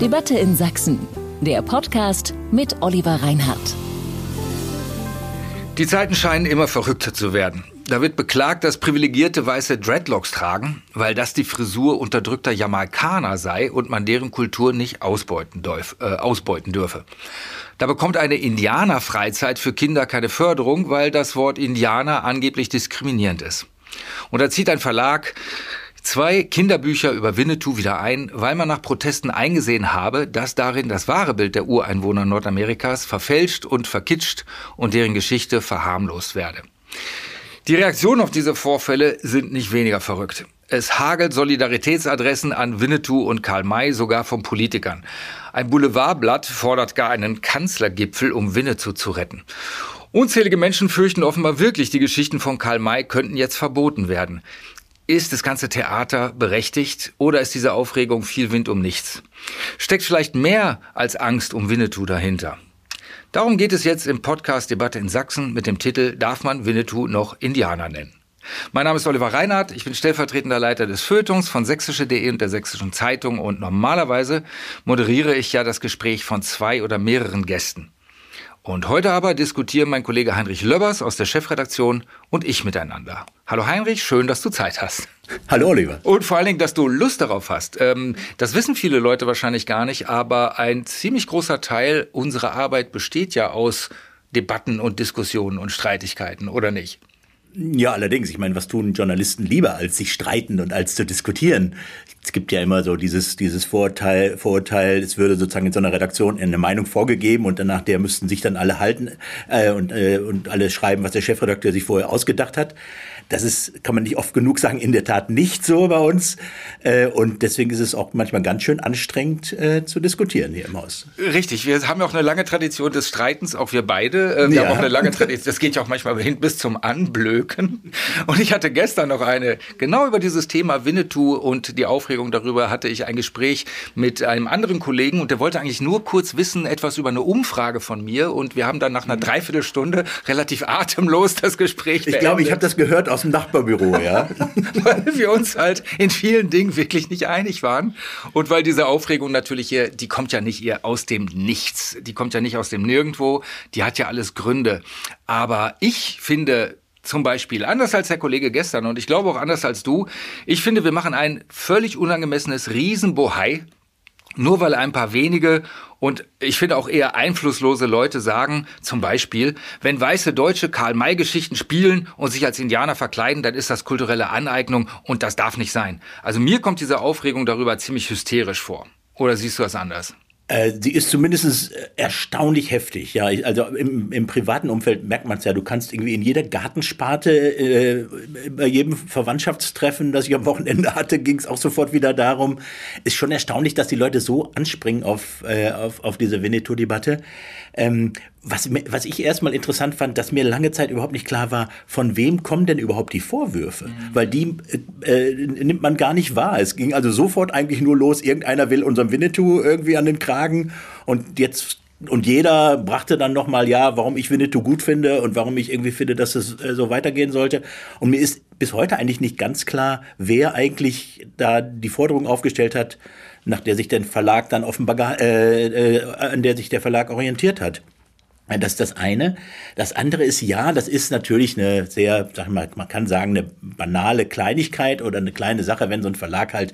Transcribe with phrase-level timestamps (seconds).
[0.00, 0.98] Debatte in Sachsen.
[1.42, 3.74] Der Podcast mit Oliver Reinhardt.
[5.76, 7.64] Die Zeiten scheinen immer verrückter zu werden.
[7.86, 13.70] Da wird beklagt, dass privilegierte weiße Dreadlocks tragen, weil das die Frisur unterdrückter Jamaikaner sei
[13.70, 17.04] und man deren Kultur nicht ausbeuten, darf, äh, ausbeuten dürfe.
[17.76, 23.66] Da bekommt eine Indianerfreizeit für Kinder keine Förderung, weil das Wort Indianer angeblich diskriminierend ist.
[24.30, 25.34] Und da zieht ein Verlag
[26.02, 31.08] zwei Kinderbücher über Winnetou wieder ein, weil man nach Protesten eingesehen habe, dass darin das
[31.08, 34.44] wahre Bild der Ureinwohner Nordamerikas verfälscht und verkitscht
[34.76, 36.62] und deren Geschichte verharmlost werde.
[37.68, 40.46] Die Reaktionen auf diese Vorfälle sind nicht weniger verrückt.
[40.68, 45.04] Es hagelt Solidaritätsadressen an Winnetou und Karl May, sogar von Politikern.
[45.52, 49.42] Ein Boulevardblatt fordert gar einen Kanzlergipfel, um Winnetou zu retten.
[50.12, 54.42] Unzählige Menschen fürchten offenbar wirklich, die Geschichten von Karl May könnten jetzt verboten werden.
[55.10, 59.24] Ist das ganze Theater berechtigt oder ist diese Aufregung viel Wind um nichts?
[59.76, 62.58] Steckt vielleicht mehr als Angst um Winnetou dahinter?
[63.32, 67.08] Darum geht es jetzt im Podcast Debatte in Sachsen mit dem Titel Darf man Winnetou
[67.08, 68.14] noch Indianer nennen?
[68.70, 72.48] Mein Name ist Oliver Reinhardt, ich bin stellvertretender Leiter des Feuilletons von sächsische.de und der
[72.48, 74.44] Sächsischen Zeitung und normalerweise
[74.84, 77.90] moderiere ich ja das Gespräch von zwei oder mehreren Gästen.
[78.62, 83.24] Und heute aber diskutieren mein Kollege Heinrich Löbbers aus der Chefredaktion und ich miteinander.
[83.46, 85.08] Hallo Heinrich, schön, dass du Zeit hast.
[85.48, 85.98] Hallo Oliver.
[86.02, 87.80] Und vor allen Dingen, dass du Lust darauf hast.
[87.80, 92.92] Ähm, das wissen viele Leute wahrscheinlich gar nicht, aber ein ziemlich großer Teil unserer Arbeit
[92.92, 93.88] besteht ja aus
[94.32, 97.00] Debatten und Diskussionen und Streitigkeiten, oder nicht?
[97.54, 98.30] Ja, allerdings.
[98.30, 101.74] Ich meine, was tun Journalisten lieber, als sich streiten und als zu diskutieren?
[102.22, 105.92] Es gibt ja immer so dieses, dieses Vorurteil, Vorurteil, es würde sozusagen in so einer
[105.92, 109.12] Redaktion eine Meinung vorgegeben und danach der müssten sich dann alle halten
[109.48, 112.74] äh, und, äh, und alle schreiben, was der Chefredakteur sich vorher ausgedacht hat.
[113.30, 116.36] Das ist, kann man nicht oft genug sagen, in der Tat nicht so bei uns.
[116.82, 120.76] Äh, und deswegen ist es auch manchmal ganz schön anstrengend äh, zu diskutieren hier im
[120.76, 121.06] Haus.
[121.16, 124.36] Richtig, wir haben ja auch eine lange Tradition des Streitens, auch wir beide.
[124.36, 124.64] Äh, wir ja.
[124.64, 127.92] haben auch eine lange Tradition, das geht ja auch manchmal hin bis zum Anblöken.
[128.26, 132.68] Und ich hatte gestern noch eine, genau über dieses Thema Winnetou und die Aufregung darüber
[132.68, 133.64] hatte ich ein Gespräch
[133.94, 137.78] mit einem anderen Kollegen und der wollte eigentlich nur kurz wissen, etwas über eine Umfrage
[137.78, 138.32] von mir.
[138.32, 142.60] Und wir haben dann nach einer Dreiviertelstunde relativ atemlos das Gespräch Ich glaube, ich habe
[142.60, 144.28] das gehört aus aus dem Nachbarbüro, ja.
[144.82, 147.94] weil wir uns halt in vielen Dingen wirklich nicht einig waren.
[148.32, 151.98] Und weil diese Aufregung natürlich hier, die kommt ja nicht eher aus dem Nichts.
[152.00, 153.42] Die kommt ja nicht aus dem Nirgendwo.
[153.74, 154.80] Die hat ja alles Gründe.
[155.26, 159.64] Aber ich finde, zum Beispiel, anders als der Kollege gestern und ich glaube auch anders
[159.64, 160.06] als du,
[160.46, 163.64] ich finde, wir machen ein völlig unangemessenes Riesenbohai
[164.36, 165.62] nur weil ein paar wenige
[165.98, 172.08] und ich finde auch eher einflusslose Leute sagen, zum Beispiel, wenn weiße Deutsche Karl-May-Geschichten spielen
[172.16, 176.00] und sich als Indianer verkleiden, dann ist das kulturelle Aneignung und das darf nicht sein.
[176.22, 178.86] Also mir kommt diese Aufregung darüber ziemlich hysterisch vor.
[179.14, 180.14] Oder siehst du das anders?
[180.50, 183.14] Äh, sie ist zumindest erstaunlich heftig.
[183.14, 185.52] Ja, also im, im privaten Umfeld merkt man es ja.
[185.52, 188.06] Du kannst irgendwie in jeder Gartensparte, äh,
[188.50, 192.58] bei jedem Verwandtschaftstreffen, das ich am Wochenende hatte, ging es auch sofort wieder darum.
[193.04, 197.22] Ist schon erstaunlich, dass die Leute so anspringen auf, äh, auf, auf diese Winnetou-Debatte.
[197.72, 198.12] Ähm,
[198.42, 202.16] was, was ich erstmal interessant fand, dass mir lange Zeit überhaupt nicht klar war, von
[202.16, 203.88] wem kommen denn überhaupt die Vorwürfe?
[203.88, 203.92] Mhm.
[204.14, 204.56] Weil die
[205.02, 206.58] äh, äh, nimmt man gar nicht wahr.
[206.58, 210.72] Es ging also sofort eigentlich nur los, irgendeiner will unserem Winnetou irgendwie an den Kragen
[211.04, 215.58] und jetzt und jeder brachte dann nochmal, ja, warum ich Winnetou gut finde und warum
[215.58, 217.60] ich irgendwie finde, dass es äh, so weitergehen sollte.
[217.98, 222.74] Und mir ist bis heute eigentlich nicht ganz klar, wer eigentlich da die Forderung aufgestellt
[222.74, 222.96] hat,
[223.44, 227.60] nach der sich der Verlag dann offenbar, äh, äh, an der sich der Verlag orientiert
[227.60, 227.82] hat.
[228.58, 229.36] Das ist das eine.
[229.76, 233.36] Das andere ist ja, das ist natürlich eine sehr, sag ich mal, man kann sagen,
[233.36, 236.72] eine banale Kleinigkeit oder eine kleine Sache, wenn so ein Verlag halt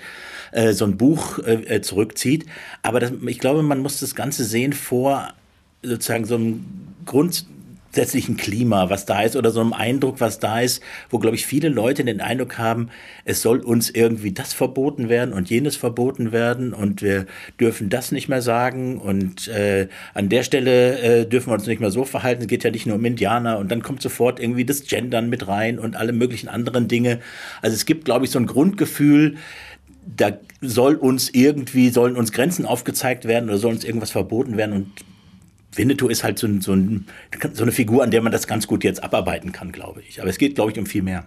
[0.53, 2.47] äh, so ein Buch äh, zurückzieht.
[2.83, 5.35] Aber das, ich glaube, man muss das Ganze sehen vor
[5.83, 6.65] sozusagen so einem
[7.05, 7.47] Grund,
[7.97, 11.47] grundsätzlichen Klima, was da ist, oder so einem Eindruck, was da ist, wo, glaube ich,
[11.47, 12.91] viele Leute den Eindruck haben,
[13.25, 17.25] es soll uns irgendwie das verboten werden und jenes verboten werden und wir
[17.59, 21.81] dürfen das nicht mehr sagen und äh, an der Stelle äh, dürfen wir uns nicht
[21.81, 22.43] mehr so verhalten.
[22.43, 25.49] Es geht ja nicht nur um Indianer und dann kommt sofort irgendwie das Gendern mit
[25.49, 27.21] rein und alle möglichen anderen Dinge.
[27.63, 29.37] Also es gibt, glaube ich, so ein Grundgefühl,
[30.05, 34.75] da soll uns irgendwie, sollen uns Grenzen aufgezeigt werden oder soll uns irgendwas verboten werden
[34.75, 34.93] und
[35.77, 37.07] Winnetou ist halt so, so, ein,
[37.53, 40.21] so, eine Figur, an der man das ganz gut jetzt abarbeiten kann, glaube ich.
[40.21, 41.27] Aber es geht, glaube ich, um viel mehr.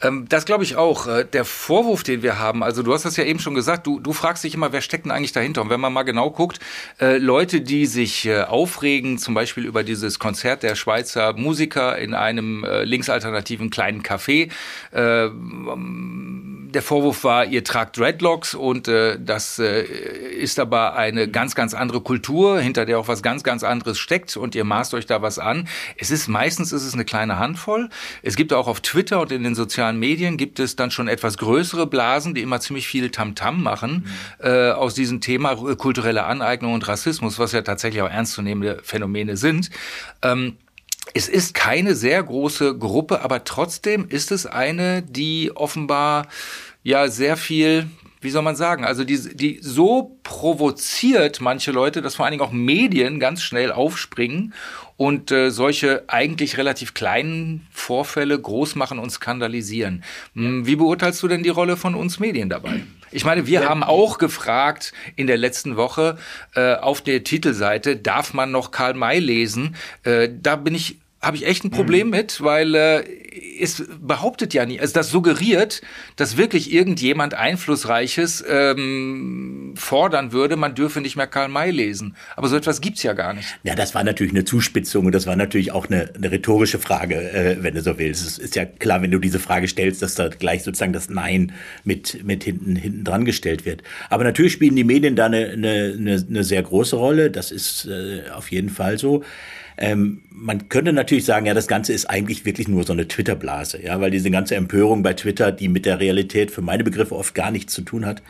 [0.00, 1.06] Ähm, das glaube ich auch.
[1.06, 4.00] Äh, der Vorwurf, den wir haben, also du hast das ja eben schon gesagt, du,
[4.00, 5.62] du fragst dich immer, wer steckt denn eigentlich dahinter?
[5.62, 6.60] Und wenn man mal genau guckt,
[7.00, 12.14] äh, Leute, die sich äh, aufregen, zum Beispiel über dieses Konzert der Schweizer Musiker in
[12.14, 14.50] einem äh, linksalternativen kleinen Café,
[14.92, 15.28] äh,
[16.70, 22.00] der Vorwurf war, ihr tragt Dreadlocks und äh, das ist aber eine ganz, ganz andere
[22.00, 25.38] Kultur, hinter der auch was ganz, ganz anderes steckt und ihr maßt euch da was
[25.38, 25.68] an.
[25.96, 27.88] Es ist meistens ist es eine kleine Handvoll.
[28.22, 31.38] Es gibt auch auf Twitter und in den sozialen Medien gibt es dann schon etwas
[31.38, 34.06] größere Blasen, die immer ziemlich viel Tamtam -Tam machen
[34.40, 34.46] mhm.
[34.46, 39.70] äh, aus diesem Thema kulturelle Aneignung und Rassismus, was ja tatsächlich auch ernstzunehmende Phänomene sind.
[40.22, 40.56] Ähm,
[41.14, 46.28] es ist keine sehr große Gruppe, aber trotzdem ist es eine, die offenbar
[46.82, 47.88] ja sehr viel,
[48.20, 52.42] wie soll man sagen, also die, die so provoziert manche Leute, dass vor allen Dingen
[52.42, 54.52] auch Medien ganz schnell aufspringen
[54.96, 60.04] und äh, solche eigentlich relativ kleinen Vorfälle groß machen und skandalisieren.
[60.34, 62.82] Hm, wie beurteilst du denn die Rolle von uns Medien dabei?
[63.10, 66.18] Ich meine, wir haben auch gefragt in der letzten Woche
[66.54, 69.74] äh, auf der Titelseite, darf man noch Karl May lesen?
[70.04, 72.12] Äh, da bin ich habe ich echt ein Problem mhm.
[72.12, 73.04] mit, weil äh,
[73.60, 75.82] es behauptet ja nie, also das suggeriert,
[76.16, 82.16] dass wirklich irgendjemand Einflussreiches ähm, fordern würde, man dürfe nicht mehr Karl May lesen.
[82.36, 83.58] Aber so etwas gibt's ja gar nicht.
[83.62, 87.16] Ja, das war natürlich eine Zuspitzung und das war natürlich auch eine, eine rhetorische Frage,
[87.16, 88.26] äh, wenn du so willst.
[88.26, 91.52] Es ist ja klar, wenn du diese Frage stellst, dass da gleich sozusagen das Nein
[91.84, 93.82] mit, mit hinten, hinten dran gestellt wird.
[94.08, 97.30] Aber natürlich spielen die Medien da eine, eine, eine, eine sehr große Rolle.
[97.30, 99.22] Das ist äh, auf jeden Fall so.
[99.80, 103.82] Ähm, man könnte natürlich sagen, ja, das Ganze ist eigentlich wirklich nur so eine Twitter-Blase,
[103.82, 107.34] ja, weil diese ganze Empörung bei Twitter, die mit der Realität für meine Begriffe oft
[107.34, 108.22] gar nichts zu tun hat,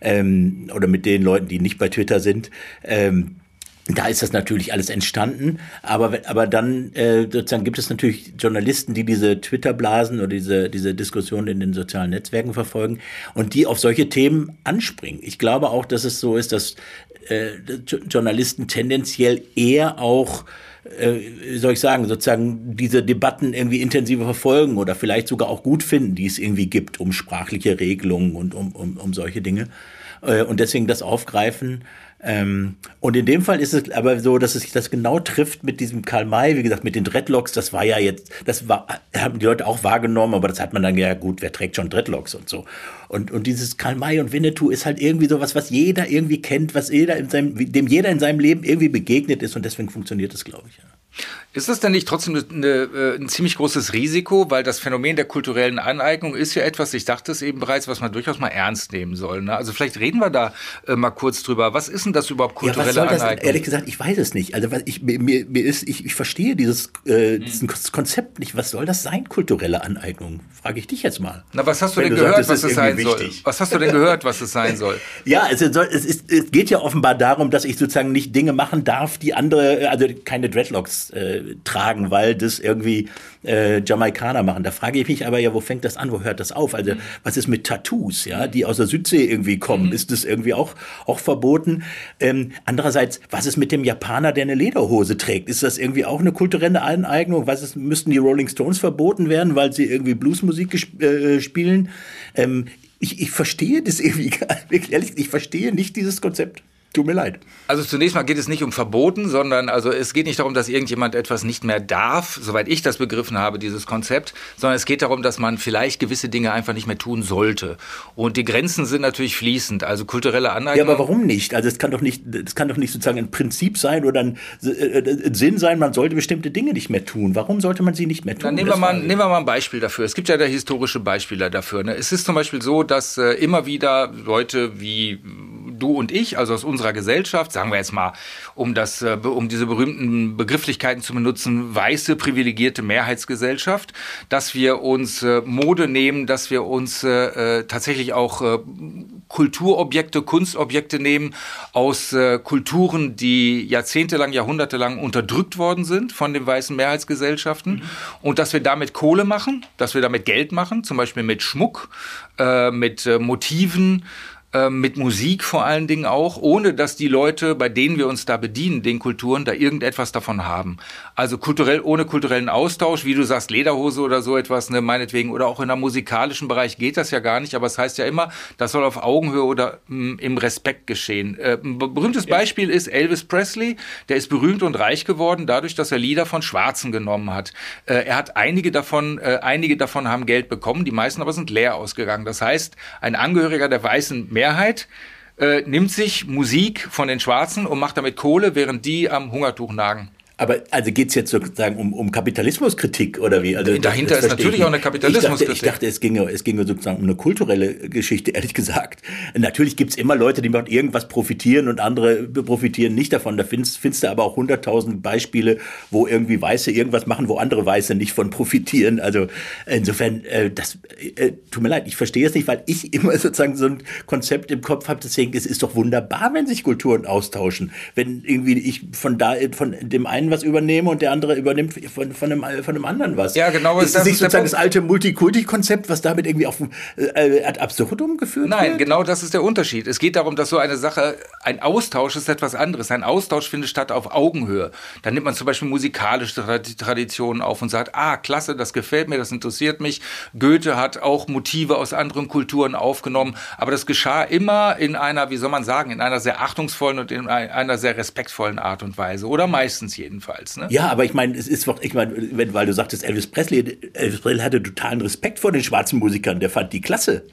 [0.00, 2.50] ähm, oder mit den Leuten, die nicht bei Twitter sind,
[2.84, 3.36] ähm,
[3.86, 8.94] da ist das natürlich alles entstanden, aber aber dann äh, sozusagen gibt es natürlich Journalisten,
[8.94, 13.00] die diese Twitter-Blasen oder diese diese Diskussion in den sozialen Netzwerken verfolgen
[13.34, 15.20] und die auf solche Themen anspringen.
[15.22, 16.76] Ich glaube auch, dass es so ist, dass
[17.28, 17.50] äh,
[18.08, 20.46] Journalisten tendenziell eher auch
[20.84, 25.82] äh, soll ich sagen, sozusagen diese Debatten irgendwie intensiver verfolgen oder vielleicht sogar auch gut
[25.82, 29.68] finden, die es irgendwie gibt um sprachliche Regelungen und um, um, um solche Dinge.
[30.22, 31.84] Äh, und deswegen das aufgreifen.
[32.24, 35.62] Ähm, und in dem Fall ist es aber so, dass es sich das genau trifft
[35.62, 38.86] mit diesem Karl May, wie gesagt, mit den Dreadlocks, das war ja jetzt, das war,
[39.14, 41.90] haben die Leute auch wahrgenommen, aber das hat man dann ja gut, wer trägt schon
[41.90, 42.64] Dreadlocks und so.
[43.08, 46.74] Und, und dieses Karl May und Winnetou ist halt irgendwie sowas, was jeder irgendwie kennt,
[46.74, 50.32] was jeder in seinem, dem jeder in seinem Leben irgendwie begegnet ist und deswegen funktioniert
[50.32, 50.78] es, glaube ich.
[50.78, 50.84] Ja.
[51.54, 55.14] Ist das denn nicht trotzdem eine, eine, äh, ein ziemlich großes Risiko, weil das Phänomen
[55.14, 58.48] der kulturellen Aneignung ist ja etwas, ich dachte es eben bereits, was man durchaus mal
[58.48, 59.40] ernst nehmen soll.
[59.40, 59.56] Ne?
[59.56, 60.52] Also vielleicht reden wir da
[60.88, 61.72] äh, mal kurz drüber.
[61.72, 63.36] Was ist denn das überhaupt kulturelle ja, Aneignung?
[63.36, 64.56] Das, ehrlich gesagt, ich weiß es nicht.
[64.56, 67.68] Also ich, mir, mir ist, ich, ich verstehe dieses, äh, hm.
[67.92, 68.56] Konzept nicht.
[68.56, 70.40] Was soll das sein, kulturelle Aneignung?
[70.60, 71.44] Frage ich dich jetzt mal.
[71.52, 73.36] Na, was hast du Wenn denn du gehört, sagst, was es sein wichtig.
[73.36, 73.44] soll?
[73.44, 75.00] Was hast du denn gehört, was es sein soll?
[75.24, 78.52] ja, es, soll, es, ist, es geht ja offenbar darum, dass ich sozusagen nicht Dinge
[78.52, 83.08] machen darf, die andere, also keine Dreadlocks äh, tragen, weil das irgendwie
[83.44, 84.62] äh, Jamaikaner machen.
[84.62, 86.74] Da frage ich mich aber ja, wo fängt das an, wo hört das auf?
[86.74, 86.92] Also
[87.22, 89.86] was ist mit Tattoos, ja, die aus der Südsee irgendwie kommen?
[89.86, 89.92] Mhm.
[89.92, 90.74] Ist das irgendwie auch,
[91.06, 91.84] auch verboten?
[92.20, 95.48] Ähm, andererseits, was ist mit dem Japaner, der eine Lederhose trägt?
[95.48, 97.46] Ist das irgendwie auch eine kulturelle Aneignung?
[97.46, 101.88] Was ist, müssten die Rolling Stones verboten werden, weil sie irgendwie Bluesmusik äh, spielen?
[102.34, 102.66] Ähm,
[102.98, 104.30] ich, ich verstehe das irgendwie,
[104.90, 106.62] ehrlich, ich verstehe nicht dieses Konzept.
[106.94, 107.40] Tut mir leid.
[107.66, 110.68] Also zunächst mal geht es nicht um Verboten, sondern also es geht nicht darum, dass
[110.68, 115.02] irgendjemand etwas nicht mehr darf, soweit ich das begriffen habe, dieses Konzept, sondern es geht
[115.02, 117.78] darum, dass man vielleicht gewisse Dinge einfach nicht mehr tun sollte.
[118.14, 120.86] Und die Grenzen sind natürlich fließend, also kulturelle Aneignung.
[120.86, 121.52] Ja, aber warum nicht?
[121.52, 124.38] Also es kann doch nicht, es kann doch nicht sozusagen ein Prinzip sein oder ein,
[124.62, 127.34] äh, ein Sinn sein, man sollte bestimmte Dinge nicht mehr tun.
[127.34, 128.44] Warum sollte man sie nicht mehr tun?
[128.44, 130.04] Dann nehmen wir, mal, nehmen wir mal ein Beispiel dafür.
[130.04, 131.82] Es gibt ja da historische Beispiele dafür.
[131.82, 131.96] Ne?
[131.96, 135.18] Es ist zum Beispiel so, dass äh, immer wieder Leute wie
[135.78, 138.12] du und ich, also aus unserer Gesellschaft, sagen wir jetzt mal,
[138.54, 143.92] um das, äh, um diese berühmten Begrifflichkeiten zu benutzen, weiße privilegierte Mehrheitsgesellschaft,
[144.28, 148.60] dass wir uns äh, Mode nehmen, dass wir uns äh, tatsächlich auch
[149.28, 151.34] Kulturobjekte, Kunstobjekte nehmen
[151.72, 152.14] aus
[152.44, 157.82] Kulturen, die jahrzehntelang, jahrhundertelang unterdrückt worden sind von den weißen Mehrheitsgesellschaften mhm.
[158.22, 161.88] und dass wir damit Kohle machen, dass wir damit Geld machen, zum Beispiel mit Schmuck,
[162.72, 164.04] mit Motiven,
[164.70, 168.36] mit Musik vor allen Dingen auch, ohne dass die Leute, bei denen wir uns da
[168.36, 170.76] bedienen, den Kulturen, da irgendetwas davon haben.
[171.16, 175.46] Also kulturell, ohne kulturellen Austausch, wie du sagst, Lederhose oder so etwas, ne, meinetwegen, oder
[175.46, 178.30] auch in der musikalischen Bereich geht das ja gar nicht, aber es heißt ja immer,
[178.56, 181.38] das soll auf Augenhöhe oder mh, mm, im Respekt geschehen.
[181.38, 182.36] Äh, ein berühmtes ja.
[182.36, 183.76] Beispiel ist Elvis Presley,
[184.08, 187.52] der ist berühmt und reich geworden, dadurch, dass er Lieder von Schwarzen genommen hat.
[187.86, 191.50] Äh, er hat einige davon, äh, einige davon haben Geld bekommen, die meisten aber sind
[191.50, 192.24] leer ausgegangen.
[192.24, 194.88] Das heißt, ein Angehöriger der weißen Mehrheit
[195.38, 199.72] äh, nimmt sich Musik von den Schwarzen und macht damit Kohle, während die am Hungertuch
[199.72, 200.10] nagen.
[200.36, 203.56] Aber also geht es jetzt sozusagen um, um Kapitalismuskritik oder wie?
[203.56, 205.54] Also Dahinter ist natürlich auch eine Kapitalismuskritik.
[205.54, 209.00] Ich dachte, ich dachte, es, ginge, es ginge sozusagen um eine kulturelle Geschichte, ehrlich gesagt.
[209.38, 213.36] Natürlich gibt es immer Leute, die von irgendwas profitieren und andere profitieren nicht davon.
[213.36, 215.58] Da findest, findest du aber auch hunderttausend Beispiele,
[215.92, 218.98] wo irgendwie Weiße irgendwas machen, wo andere Weiße nicht von profitieren.
[218.98, 219.28] Also
[219.66, 220.78] insofern, äh, das
[221.14, 224.50] äh, tut mir leid, ich verstehe es nicht, weil ich immer sozusagen so ein Konzept
[224.50, 227.70] im Kopf habe, deswegen es ist doch wunderbar, wenn sich Kulturen austauschen.
[227.94, 231.74] Wenn irgendwie ich von da von dem einen einen was übernehme und der andere übernimmt
[231.88, 233.34] von, von, einem, von einem anderen was.
[233.34, 233.80] Ja, genau.
[233.80, 236.60] Ist das nicht sozusagen das alte Multikulti-Konzept, was damit irgendwie auf
[236.96, 238.70] äh, ad absurdum geführt Nein, wird?
[238.70, 239.86] Nein, genau das ist der Unterschied.
[239.86, 242.90] Es geht darum, dass so eine Sache, ein Austausch ist etwas anderes.
[242.90, 244.70] Ein Austausch findet statt auf Augenhöhe.
[245.02, 246.34] Dann nimmt man zum Beispiel musikalische
[246.76, 250.00] Traditionen auf und sagt, ah, klasse, das gefällt mir, das interessiert mich.
[250.38, 255.36] Goethe hat auch Motive aus anderen Kulturen aufgenommen, aber das geschah immer in einer, wie
[255.36, 259.26] soll man sagen, in einer sehr achtungsvollen und in einer sehr respektvollen Art und Weise.
[259.26, 260.56] Oder meistens jedenfalls jedenfalls.
[260.56, 260.68] Ne?
[260.70, 262.14] Ja, aber ich meine, es ist doch, ich meine,
[262.52, 266.50] weil du sagtest, Elvis Presley, Elvis Presley hatte totalen Respekt vor den schwarzen Musikern, der
[266.50, 267.24] fand die klasse.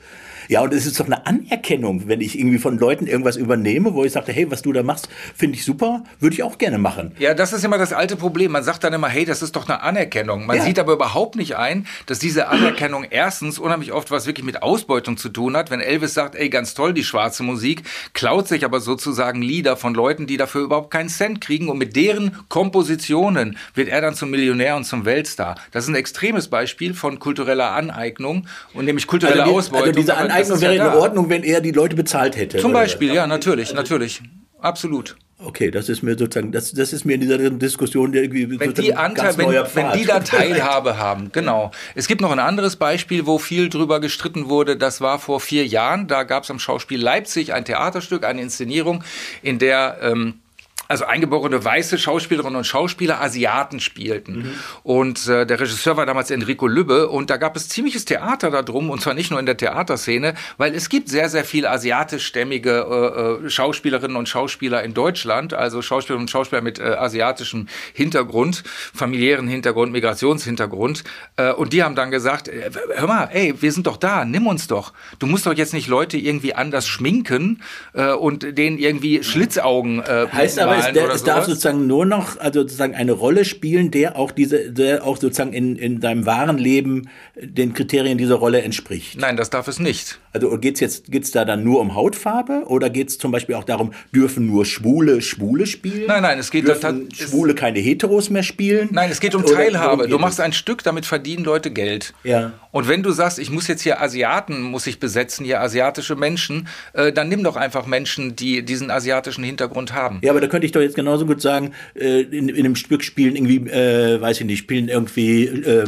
[0.52, 4.04] Ja, und es ist doch eine Anerkennung, wenn ich irgendwie von Leuten irgendwas übernehme, wo
[4.04, 7.14] ich sagte, hey, was du da machst, finde ich super, würde ich auch gerne machen.
[7.20, 8.52] Ja, das ist immer das alte Problem.
[8.52, 10.46] Man sagt dann immer, hey, das ist doch eine Anerkennung.
[10.46, 10.64] Man ja.
[10.64, 15.16] sieht aber überhaupt nicht ein, dass diese Anerkennung erstens unheimlich oft was wirklich mit Ausbeutung
[15.16, 15.72] zu tun hat.
[15.72, 19.94] Wenn Elvis sagt, ey, ganz toll, die schwarze Musik, klaut sich aber sozusagen Lieder von
[19.94, 24.32] Leuten, die dafür überhaupt keinen Cent kriegen und mit deren Kompositionen wird er dann zum
[24.32, 25.56] Millionär und zum Weltstar.
[25.72, 29.88] Das ist ein extremes Beispiel von kultureller Aneignung und nämlich kulturelle also die, Ausbeutung.
[29.88, 32.58] Also diese Aneignung Aneignung wäre ja in Ordnung, wenn er die Leute bezahlt hätte.
[32.58, 34.22] Zum Beispiel, ja, natürlich, natürlich.
[34.60, 35.16] Absolut.
[35.44, 38.94] Okay, das ist mir sozusagen, das, das ist mir in dieser Diskussion irgendwie wenn die
[38.94, 41.72] Anteil, wenn, wenn die da Teilhabe haben, genau.
[41.96, 44.78] Es gibt noch ein anderes Beispiel, wo viel drüber gestritten wurde.
[44.78, 46.08] Das war vor vier Jahren.
[46.08, 49.04] Da gab es am Schauspiel Leipzig ein Theaterstück, eine Inszenierung,
[49.42, 50.36] in der ähm,
[50.92, 54.40] also eingeborene weiße Schauspielerinnen und Schauspieler Asiaten spielten.
[54.40, 54.54] Mhm.
[54.84, 58.90] Und äh, der Regisseur war damals Enrico Lübbe und da gab es ziemliches Theater darum
[58.90, 63.46] und zwar nicht nur in der Theaterszene, weil es gibt sehr, sehr viel asiatischstämmige äh,
[63.46, 69.48] äh, Schauspielerinnen und Schauspieler in Deutschland, also Schauspielerinnen und Schauspieler mit äh, asiatischem Hintergrund, familiären
[69.48, 71.06] Hintergrund, Migrationshintergrund.
[71.38, 74.46] Äh, und die haben dann gesagt, äh, hör mal, ey, wir sind doch da, nimm
[74.46, 74.92] uns doch.
[75.20, 77.62] Du musst doch jetzt nicht Leute irgendwie anders schminken
[77.94, 82.40] äh, und denen irgendwie Schlitzaugen äh, heißt aber es, der, es darf sozusagen nur noch
[82.40, 86.58] also sozusagen eine Rolle spielen, der auch diese, der auch sozusagen in, in seinem wahren
[86.58, 89.20] Leben den Kriterien dieser Rolle entspricht.
[89.20, 90.20] Nein, das darf es nicht.
[90.34, 93.56] Also geht es jetzt geht's da dann nur um Hautfarbe oder geht es zum Beispiel
[93.56, 96.06] auch darum, dürfen nur Schwule Schwule spielen?
[96.08, 98.90] Nein, nein, es geht dürfen Schwule keine Heteros mehr spielen?
[98.92, 100.08] Nein, es geht um Teilhabe.
[100.08, 102.14] Du machst ein Stück, damit verdienen Leute Geld.
[102.24, 102.54] Ja.
[102.72, 106.68] Und wenn du sagst, ich muss jetzt hier Asiaten muss ich besetzen, hier asiatische Menschen,
[106.94, 110.20] äh, dann nimm doch einfach Menschen, die diesen asiatischen Hintergrund haben.
[110.22, 113.04] Ja, aber da könnte ich doch jetzt genauso gut sagen, äh, in, in einem Stück
[113.04, 115.86] spielen irgendwie, äh, weiß ich nicht, spielen irgendwie, äh,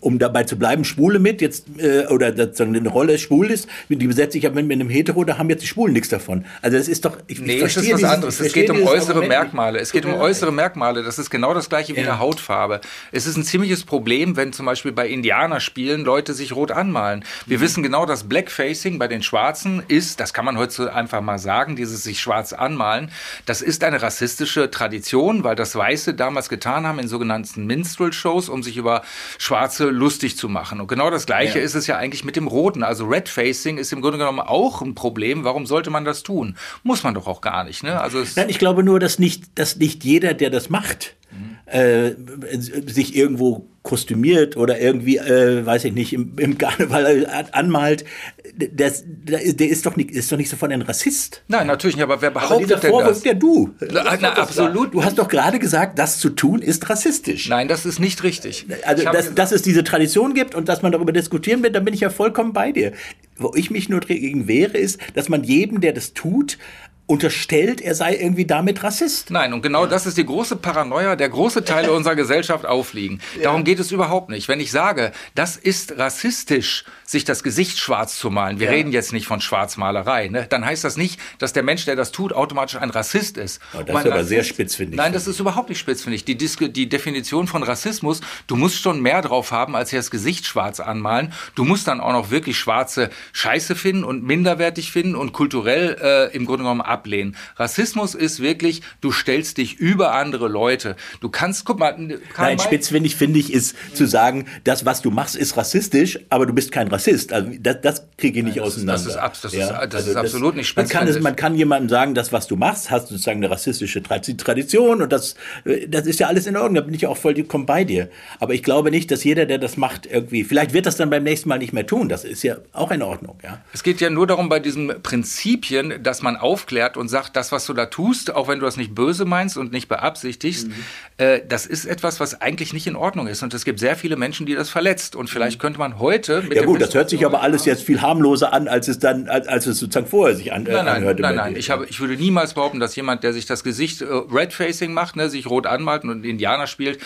[0.00, 4.06] um dabei zu bleiben, Schwule mit, jetzt äh, oder sozusagen eine Rolle schwul ist, die
[4.06, 6.44] besetze ich aber mit einem Hetero, da haben jetzt die Schwulen nichts davon.
[6.62, 8.40] Also das ist doch, ich, nee, ich verstehe das ist was dieses, anderes.
[8.40, 9.26] Es geht um äußere.
[9.26, 9.78] Merkmale.
[9.78, 11.02] Es geht um äußere Merkmale.
[11.02, 12.10] Das ist genau das gleiche wie ja.
[12.10, 12.80] eine Hautfarbe.
[13.12, 17.24] Es ist ein ziemliches Problem, wenn zum Beispiel bei Indianerspielen Leute sich rot anmalen.
[17.46, 17.62] Wir mhm.
[17.62, 21.76] wissen genau, dass Blackfacing bei den Schwarzen ist, das kann man heute einfach mal sagen,
[21.76, 23.10] dieses sich schwarz anmalen,
[23.44, 28.62] das ist eine rassistische Tradition, weil das Weiße damals getan haben in sogenannten Minstrel-Shows, um
[28.62, 29.02] sich über
[29.38, 30.80] Schwarze lustig zu machen.
[30.80, 31.64] Und genau das Gleiche ja.
[31.64, 32.82] ist es ja eigentlich mit dem Roten.
[32.82, 35.44] Also Redfacing ist im Grunde genommen auch ein Problem.
[35.44, 36.56] Warum sollte man das tun?
[36.84, 37.82] Muss man doch auch gar nicht.
[37.82, 38.00] Ne?
[38.00, 41.15] Also Nein, ich glaube nur, dass nicht, dass nicht jeder, der das macht.
[41.76, 42.14] Äh,
[42.86, 48.04] sich irgendwo kostümiert oder irgendwie, äh, weiß ich nicht, im, im Karneval anmalt,
[48.72, 51.42] das, der ist doch nicht, ist doch nicht sofort ein Rassist.
[51.46, 53.22] Nein, natürlich nicht, aber wer behauptet aber dieser Vorwurf, das?
[53.22, 53.74] der du.
[53.92, 54.92] Na, na absolut.
[54.94, 57.48] Du hast doch gerade gesagt, das zu tun ist rassistisch.
[57.48, 58.66] Nein, das ist nicht richtig.
[58.84, 61.94] Also, dass, dass es diese Tradition gibt und dass man darüber diskutieren wird, dann bin
[61.94, 62.92] ich ja vollkommen bei dir.
[63.36, 66.56] Wo ich mich nur dagegen wehre, ist, dass man jedem, der das tut,
[67.06, 69.30] unterstellt, er sei irgendwie damit Rassist.
[69.30, 69.90] Nein, und genau ja.
[69.90, 73.20] das ist die große Paranoia, der große Teile unserer Gesellschaft aufliegen.
[73.36, 73.44] Ja.
[73.44, 74.48] Darum geht es überhaupt nicht.
[74.48, 78.72] Wenn ich sage, das ist rassistisch, sich das Gesicht schwarz zu malen, wir ja.
[78.72, 80.46] reden jetzt nicht von Schwarzmalerei, ne?
[80.48, 83.60] dann heißt das nicht, dass der Mensch, der das tut, automatisch ein Rassist ist.
[83.72, 84.96] Oh, das ist aber sehr spitzfindig.
[84.96, 86.24] Nein, das ist überhaupt nicht spitzfindig.
[86.24, 90.80] Die, die Definition von Rassismus, du musst schon mehr drauf haben, als das Gesicht schwarz
[90.80, 91.32] anmalen.
[91.54, 96.36] Du musst dann auch noch wirklich schwarze Scheiße finden und minderwertig finden und kulturell äh,
[96.36, 97.36] im Grunde genommen ablehnen.
[97.56, 100.96] Rassismus ist wirklich, du stellst dich über andere Leute.
[101.20, 101.96] Du kannst, guck mal.
[102.38, 106.52] Nein, spitzfindig finde ich, ist zu sagen, das, was du machst, ist rassistisch, aber du
[106.52, 107.32] bist kein Rassist.
[107.32, 109.08] Also das, das kriege ich nicht Nein, das auseinander.
[109.08, 109.82] Ist, das ist, das ja?
[109.82, 110.94] ist, das also ist absolut das, nicht spitzfindig.
[110.94, 114.02] Man kann, es, man kann jemandem sagen, das, was du machst, hast sozusagen eine rassistische
[114.02, 115.34] Tradition und das,
[115.88, 116.74] das ist ja alles in Ordnung.
[116.76, 118.08] Da bin ich auch vollkommen bei dir.
[118.38, 121.22] Aber ich glaube nicht, dass jeder, der das macht, irgendwie, vielleicht wird das dann beim
[121.22, 122.08] nächsten Mal nicht mehr tun.
[122.08, 123.38] Das ist ja auch in Ordnung.
[123.42, 123.62] Ja?
[123.72, 127.52] Es geht ja nur darum, bei diesen Prinzipien, dass man aufklärt, erklärt und sagt, das,
[127.52, 130.74] was du da tust, auch wenn du das nicht böse meinst und nicht beabsichtigst, mhm.
[131.18, 133.42] äh, das ist etwas, was eigentlich nicht in Ordnung ist.
[133.42, 135.16] Und es gibt sehr viele Menschen, die das verletzt.
[135.16, 135.62] Und vielleicht mhm.
[135.62, 138.68] könnte man heute mit Ja gut, das hört sich aber alles jetzt viel harmloser an,
[138.68, 141.22] als es dann, als, als es sozusagen vorher sich an, äh, nein, nein, anhörte.
[141.22, 144.06] Nein, nein, ich, habe, ich würde niemals behaupten, dass jemand, der sich das Gesicht äh,
[144.06, 147.00] Red-Facing macht, ne, sich rot anmalt und Indianer spielt,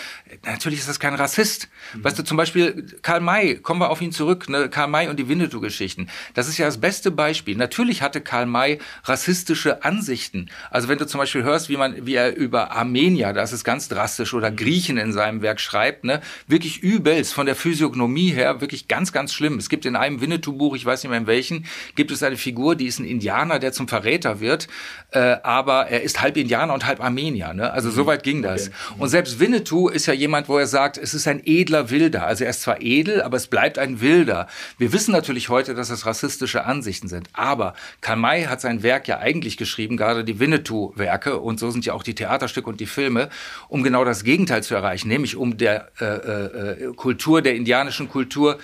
[0.45, 1.69] natürlich ist das kein Rassist.
[1.93, 2.03] Mhm.
[2.03, 5.17] Weißt du, zum Beispiel Karl May, kommen wir auf ihn zurück, ne, Karl May und
[5.17, 6.07] die Winnetou-Geschichten.
[6.33, 7.55] Das ist ja das beste Beispiel.
[7.55, 10.49] Natürlich hatte Karl May rassistische Ansichten.
[10.69, 13.87] Also wenn du zum Beispiel hörst, wie man, wie er über Armenier, das ist ganz
[13.87, 18.87] drastisch, oder Griechen in seinem Werk schreibt, ne, wirklich übelst von der Physiognomie her, wirklich
[18.87, 19.57] ganz, ganz schlimm.
[19.57, 22.75] Es gibt in einem Winnetou-Buch, ich weiß nicht mehr in welchen, gibt es eine Figur,
[22.75, 24.67] die ist ein Indianer, der zum Verräter wird,
[25.11, 27.53] äh, aber er ist halb Indianer und halb Armenier.
[27.53, 27.71] Ne?
[27.71, 27.93] Also mhm.
[27.93, 28.67] so weit ging das.
[28.67, 28.75] Okay.
[28.99, 32.25] Und selbst Winnetou ist ja jemand, wo er sagt, es ist ein edler Wilder.
[32.25, 34.47] Also er ist zwar edel, aber es bleibt ein Wilder.
[34.77, 37.29] Wir wissen natürlich heute, dass das rassistische Ansichten sind.
[37.33, 41.93] Aber Kamai hat sein Werk ja eigentlich geschrieben, gerade die Winnetou-Werke, und so sind ja
[41.93, 43.29] auch die Theaterstücke und die Filme,
[43.69, 48.57] um genau das Gegenteil zu erreichen, nämlich um der äh, äh, Kultur, der indianischen Kultur,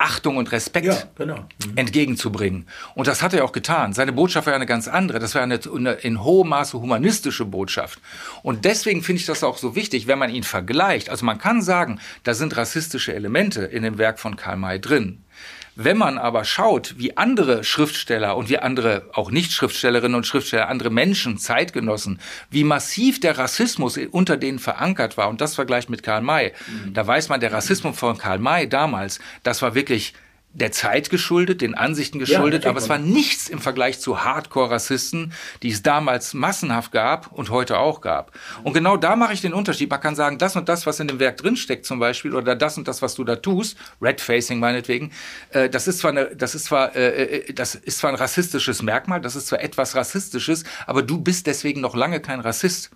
[0.00, 1.36] Achtung und Respekt ja, genau.
[1.36, 1.76] mhm.
[1.76, 2.66] entgegenzubringen.
[2.94, 3.92] Und das hat er auch getan.
[3.92, 5.18] Seine Botschaft war eine ganz andere.
[5.18, 8.00] Das war eine, eine in hohem Maße humanistische Botschaft.
[8.42, 11.10] Und deswegen finde ich das auch so wichtig, wenn man ihn vergleicht.
[11.10, 15.22] Also man kann sagen, da sind rassistische Elemente in dem Werk von Karl May drin.
[15.82, 20.90] Wenn man aber schaut, wie andere Schriftsteller und wie andere, auch Nicht-Schriftstellerinnen und Schriftsteller, andere
[20.90, 22.20] Menschen, Zeitgenossen,
[22.50, 26.92] wie massiv der Rassismus unter denen verankert war, und das vergleicht mit Karl May, mhm.
[26.92, 30.12] da weiß man, der Rassismus von Karl May damals, das war wirklich
[30.52, 35.32] der Zeit geschuldet, den Ansichten geschuldet, ja, aber es war nichts im Vergleich zu Hardcore-Rassisten,
[35.62, 38.32] die es damals massenhaft gab und heute auch gab.
[38.64, 39.90] Und genau da mache ich den Unterschied.
[39.90, 42.76] Man kann sagen, das und das, was in dem Werk drinsteckt zum Beispiel, oder das
[42.76, 45.12] und das, was du da tust, Red-Facing meinetwegen,
[45.50, 48.82] äh, das ist zwar eine, das ist zwar, äh, äh, das ist zwar ein rassistisches
[48.82, 52.90] Merkmal, das ist zwar etwas Rassistisches, aber du bist deswegen noch lange kein Rassist.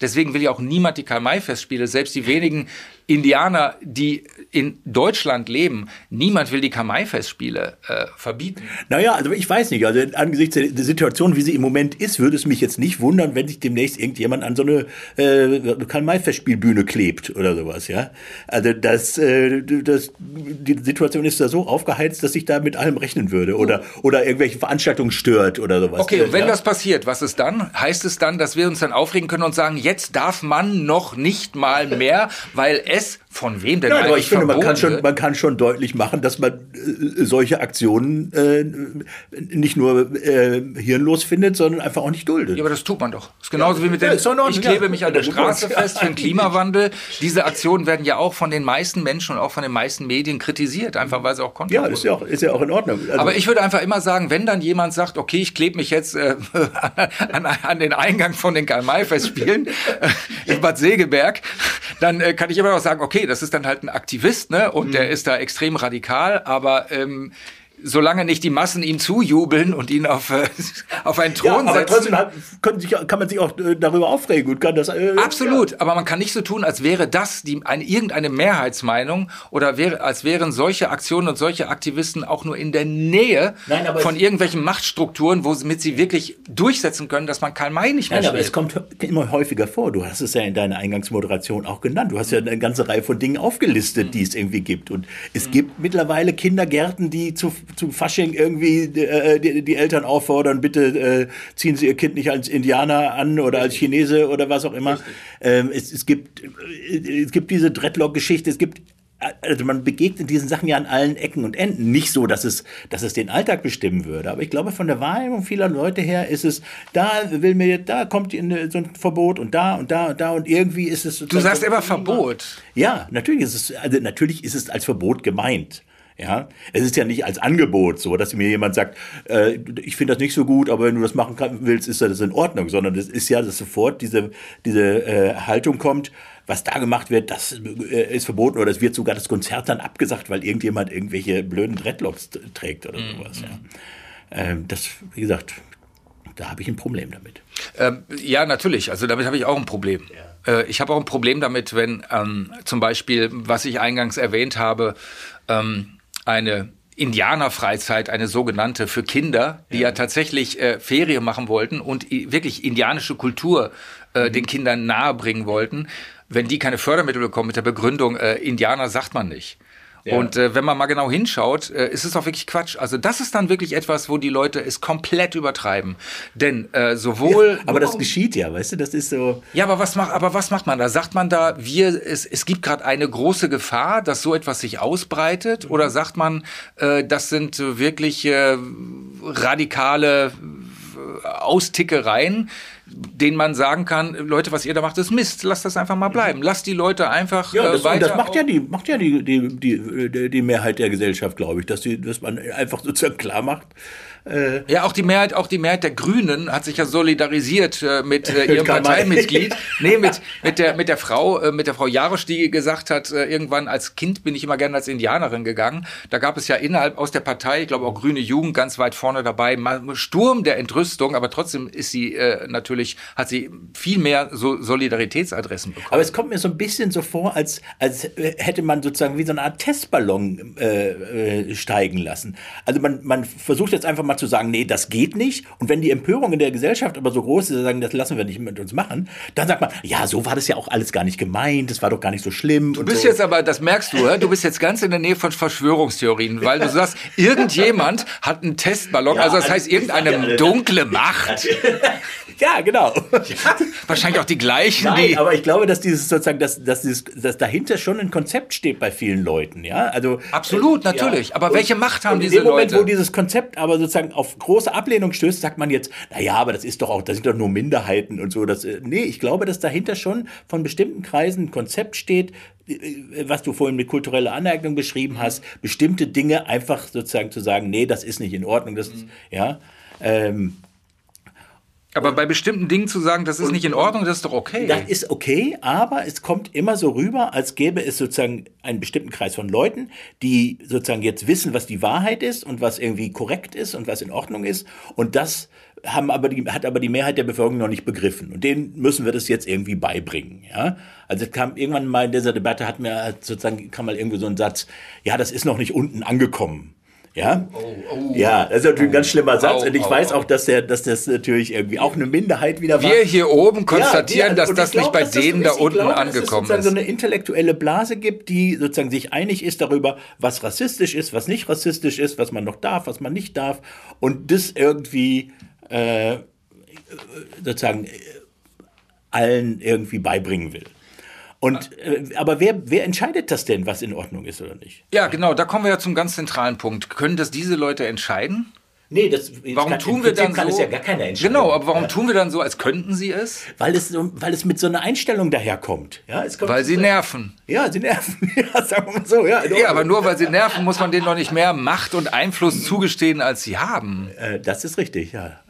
[0.00, 2.68] Deswegen will ja auch niemand die Karl-May-Festspiele, selbst die wenigen
[3.06, 8.62] Indianer, die in Deutschland leben, niemand will die Karl-May-Festspiele äh, verbieten.
[8.88, 9.84] Naja, also ich weiß nicht.
[9.84, 13.34] Also angesichts der Situation, wie sie im Moment ist, würde es mich jetzt nicht wundern,
[13.34, 14.86] wenn sich demnächst irgendjemand an so eine
[15.16, 18.10] äh, Karl-May-Festspielbühne klebt oder sowas, ja.
[18.46, 22.96] Also das, äh, das, die Situation ist da so aufgeheizt, dass ich da mit allem
[22.96, 26.00] rechnen würde oder, oder irgendwelche Veranstaltungen stört oder sowas.
[26.00, 26.46] Okay, und wenn ja?
[26.46, 27.72] das passiert, was ist dann?
[27.74, 31.16] Heißt es dann, dass wir uns dann aufregen können und sagen, jetzt darf man noch
[31.16, 35.02] nicht mal mehr, weil es von wem denn Nein, aber ich finde, man kann, schon,
[35.02, 38.64] man kann schon deutlich machen, dass man äh, solche Aktionen äh,
[39.36, 42.56] nicht nur äh, hirnlos findet, sondern einfach auch nicht duldet.
[42.56, 43.32] Ja, aber das tut man doch.
[43.38, 45.98] Das ist genauso ja, wie mit dem, ja, ich klebe mich an der Straße fest
[45.98, 46.92] für den Klimawandel.
[47.20, 50.38] Diese Aktionen werden ja auch von den meisten Menschen und auch von den meisten Medien
[50.38, 53.00] kritisiert, einfach weil sie auch kontra Ja, ist ja auch, ist ja auch in Ordnung.
[53.08, 55.90] Also aber ich würde einfach immer sagen, wenn dann jemand sagt, okay, ich klebe mich
[55.90, 56.36] jetzt äh,
[57.32, 59.72] an, an, den Eingang von den Karl-May-Festspielen äh,
[60.52, 61.42] in Bad Segeberg,
[61.98, 64.72] dann äh, kann ich immer noch sagen, okay, das ist dann halt ein Aktivist, ne?
[64.72, 64.92] Und mhm.
[64.92, 67.32] der ist da extrem radikal, aber ähm,
[67.84, 70.48] solange nicht die Massen ihm zujubeln und ihn auf, äh,
[71.04, 71.94] auf einen Thron ja, aber setzen.
[71.94, 74.88] Trotzdem hat, können sich, kann man sich auch äh, darüber aufregen und kann das.
[74.88, 75.76] Äh, Absolut, ja.
[75.80, 80.00] aber man kann nicht so tun, als wäre das die, eine, irgendeine Mehrheitsmeinung oder wäre,
[80.00, 84.64] als wären solche Aktionen und solche Aktivisten auch nur in der Nähe Nein, von irgendwelchen
[84.64, 88.50] Machtstrukturen, womit sie wirklich durchsetzen können, dass man Karl May nicht mehr Nein, aber es
[88.50, 89.92] kommt immer häufiger vor.
[89.92, 92.12] Du hast es ja in deiner Eingangsmoderation auch genannt.
[92.12, 94.10] Du hast ja eine ganze Reihe von Dingen aufgelistet, mhm.
[94.12, 94.90] die es irgendwie gibt.
[94.90, 95.50] Und es mhm.
[95.52, 101.26] gibt mittlerweile Kindergärten, die zu zu Fasching irgendwie äh, die, die, Eltern auffordern, bitte äh,
[101.56, 104.98] ziehen Sie Ihr Kind nicht als Indianer an oder als Chinese oder was auch immer.
[105.40, 108.80] Ähm, es, es, gibt, äh, es gibt diese Dreadlock-Geschichte, es gibt
[109.40, 111.90] also man begegnet diesen Sachen ja an allen Ecken und Enden.
[111.90, 114.30] Nicht so, dass es, dass es den Alltag bestimmen würde.
[114.30, 118.04] Aber ich glaube, von der Wahrnehmung vieler Leute her ist es, da will mir, da
[118.04, 121.20] kommt so ein Verbot und da und da und da und irgendwie ist es.
[121.20, 122.62] Du sagst immer Verbot.
[122.74, 125.82] Ja, natürlich ist es, also natürlich ist es als Verbot gemeint.
[126.16, 128.96] Ja, es ist ja nicht als Angebot so, dass mir jemand sagt,
[129.28, 132.20] äh, ich finde das nicht so gut, aber wenn du das machen willst, ist das
[132.20, 134.30] in Ordnung, sondern es ist ja, dass sofort diese,
[134.64, 136.12] diese äh, Haltung kommt,
[136.46, 139.80] was da gemacht wird, das äh, ist verboten oder es wird sogar das Konzert dann
[139.80, 143.16] abgesagt, weil irgendjemand irgendwelche blöden Dreadlocks trägt oder mhm.
[143.18, 143.42] sowas.
[143.42, 143.48] Ja.
[144.30, 145.54] Ähm, das, wie gesagt,
[146.36, 147.42] da habe ich ein Problem damit.
[147.76, 148.90] Ähm, ja, natürlich.
[148.90, 150.02] Also damit habe ich auch ein Problem.
[150.46, 150.60] Ja.
[150.60, 154.56] Äh, ich habe auch ein Problem damit, wenn ähm, zum Beispiel, was ich eingangs erwähnt
[154.56, 154.94] habe,
[155.48, 161.80] ähm, eine Indianerfreizeit, eine sogenannte für Kinder, die ja, ja tatsächlich äh, Ferien machen wollten
[161.80, 163.72] und wirklich indianische Kultur
[164.14, 164.32] äh, mhm.
[164.32, 165.88] den Kindern nahebringen wollten,
[166.28, 169.58] wenn die keine Fördermittel bekommen mit der Begründung, äh, Indianer sagt man nicht.
[170.04, 170.18] Ja.
[170.18, 172.76] Und äh, wenn man mal genau hinschaut, äh, ist es auch wirklich Quatsch.
[172.76, 175.96] Also das ist dann wirklich etwas, wo die Leute es komplett übertreiben.
[176.34, 177.58] Denn äh, sowohl.
[177.58, 179.42] Ja, aber das geschieht ja, weißt du, das ist so.
[179.54, 180.90] Ja, aber was macht, aber was macht man da?
[180.90, 184.78] Sagt man da, wir, es, es gibt gerade eine große Gefahr, dass so etwas sich
[184.78, 185.70] ausbreitet?
[185.70, 186.44] Oder sagt man,
[186.76, 188.58] äh, das sind wirklich äh,
[189.22, 190.32] radikale
[191.22, 192.50] Austickereien,
[192.86, 195.42] denen man sagen kann, Leute, was ihr da macht, ist Mist.
[195.42, 196.42] Lasst das einfach mal bleiben.
[196.42, 198.08] Lasst die Leute einfach ja, das, äh, weiter.
[198.08, 201.66] Das macht ja die, macht ja die, die, die, die Mehrheit der Gesellschaft, glaube ich,
[201.66, 203.68] dass, die, dass man einfach sozusagen klar macht,
[204.26, 208.02] äh, ja, auch die Mehrheit, auch die Mehrheit der Grünen hat sich ja solidarisiert äh,
[208.02, 209.54] mit äh, ihrem Parteimitglied.
[209.80, 213.10] nee, mit, mit der, mit der Frau, äh, mit der Frau Jarosch, die gesagt hat,
[213.10, 215.86] äh, irgendwann als Kind bin ich immer gerne als Indianerin gegangen.
[216.08, 218.94] Da gab es ja innerhalb aus der Partei, ich glaube auch Grüne Jugend ganz weit
[218.94, 219.58] vorne dabei,
[219.92, 225.74] Sturm der Entrüstung, aber trotzdem ist sie äh, natürlich, hat sie viel mehr so Solidaritätsadressen
[225.74, 225.92] bekommen.
[225.92, 229.24] Aber es kommt mir so ein bisschen so vor, als, als hätte man sozusagen wie
[229.24, 232.36] so eine Art Testballon äh, äh, steigen lassen.
[232.64, 235.44] Also man, man versucht jetzt einfach mal mal zu sagen, nee, das geht nicht.
[235.58, 238.24] Und wenn die Empörung in der Gesellschaft aber so groß ist, sagen, das lassen wir
[238.24, 241.04] nicht mit uns machen, dann sagt man, ja, so war das ja auch alles gar
[241.04, 242.74] nicht gemeint, das war doch gar nicht so schlimm.
[242.74, 243.08] Du bist so.
[243.08, 246.60] jetzt aber, das merkst du, du bist jetzt ganz in der Nähe von Verschwörungstheorien, weil
[246.60, 251.48] du sagst, irgendjemand hat einen Testballon, ja, also das heißt, irgendeine dunkle Macht.
[252.38, 252.92] ja, genau.
[253.12, 255.16] Ja, wahrscheinlich auch die gleichen, Nein, die.
[255.16, 258.78] Aber ich glaube, dass dieses sozusagen, dass, dass, dieses, dass dahinter schon ein Konzept steht
[258.78, 259.86] bei vielen Leuten, ja.
[259.86, 261.30] Also absolut, natürlich.
[261.30, 261.36] Ja.
[261.36, 262.40] Aber welche Macht haben diese Leute?
[262.40, 265.70] In dem Moment, wo dieses Konzept aber sozusagen sozusagen auf große Ablehnung stößt, sagt man
[265.70, 268.44] jetzt, na ja, aber das ist doch auch, das sind doch nur Minderheiten und so.
[268.44, 272.32] Das, äh, nee, ich glaube, dass dahinter schon von bestimmten Kreisen ein Konzept steht,
[272.66, 277.70] äh, was du vorhin mit kultureller Aneignung beschrieben hast, bestimmte Dinge einfach sozusagen zu sagen,
[277.70, 279.58] nee, das ist nicht in Ordnung, das ist, ja.
[280.00, 280.56] Ähm,
[281.94, 284.66] aber bei bestimmten Dingen zu sagen, das ist nicht in Ordnung, das ist doch okay.
[284.66, 289.10] Das ist okay, aber es kommt immer so rüber, als gäbe es sozusagen einen bestimmten
[289.10, 293.54] Kreis von Leuten, die sozusagen jetzt wissen, was die Wahrheit ist und was irgendwie korrekt
[293.54, 294.66] ist und was in Ordnung ist.
[294.96, 295.48] Und das
[295.86, 298.32] haben aber die, hat aber die Mehrheit der Bevölkerung noch nicht begriffen.
[298.32, 300.42] Und denen müssen wir das jetzt irgendwie beibringen.
[300.50, 300.76] Ja?
[301.06, 304.26] Also es kam irgendwann mal in dieser Debatte, hat mir sozusagen, kam mal irgendwie so
[304.26, 304.66] ein Satz,
[305.04, 306.74] ja, das ist noch nicht unten angekommen.
[307.14, 310.10] Ja, oh, oh, ja, das ist natürlich oh, ein ganz schlimmer Satz und ich weiß
[310.10, 312.90] auch, dass der, dass das natürlich irgendwie auch eine Minderheit wieder war.
[312.90, 315.78] Wir hier oben konstatieren, ja, dass das glaub, nicht bei denen das so da unten
[315.78, 316.72] glaube, angekommen dass es ist.
[316.72, 321.28] so eine intellektuelle Blase gibt, die sozusagen sich einig ist darüber, was rassistisch ist, was
[321.28, 323.62] nicht rassistisch ist, was man noch darf, was man nicht darf
[324.00, 325.30] und das irgendwie
[325.68, 326.16] äh,
[327.44, 327.86] sozusagen
[329.12, 330.64] allen irgendwie beibringen will.
[331.44, 334.82] Und, äh, aber wer, wer entscheidet das denn, was in Ordnung ist oder nicht?
[334.94, 336.88] Ja, genau, da kommen wir ja zum ganz zentralen Punkt.
[336.88, 338.50] Können das diese Leute entscheiden?
[338.88, 341.34] Nee, das warum kann, tun wir dann kann so, es ja gar keiner entscheiden.
[341.34, 341.88] Genau, aber warum ja.
[341.88, 343.42] tun wir dann so, als könnten sie es?
[343.58, 346.00] Weil es, weil es mit so einer Einstellung daherkommt.
[346.06, 347.34] Ja, es kommt weil sie nerven.
[347.46, 348.32] Ja, sie nerven.
[348.36, 349.26] Ja, sagen wir mal so.
[349.26, 352.14] Ja, ja, aber nur weil sie nerven, muss man denen noch nicht mehr Macht und
[352.14, 354.08] Einfluss zugestehen, als sie haben.
[354.16, 355.43] Äh, das ist richtig, ja.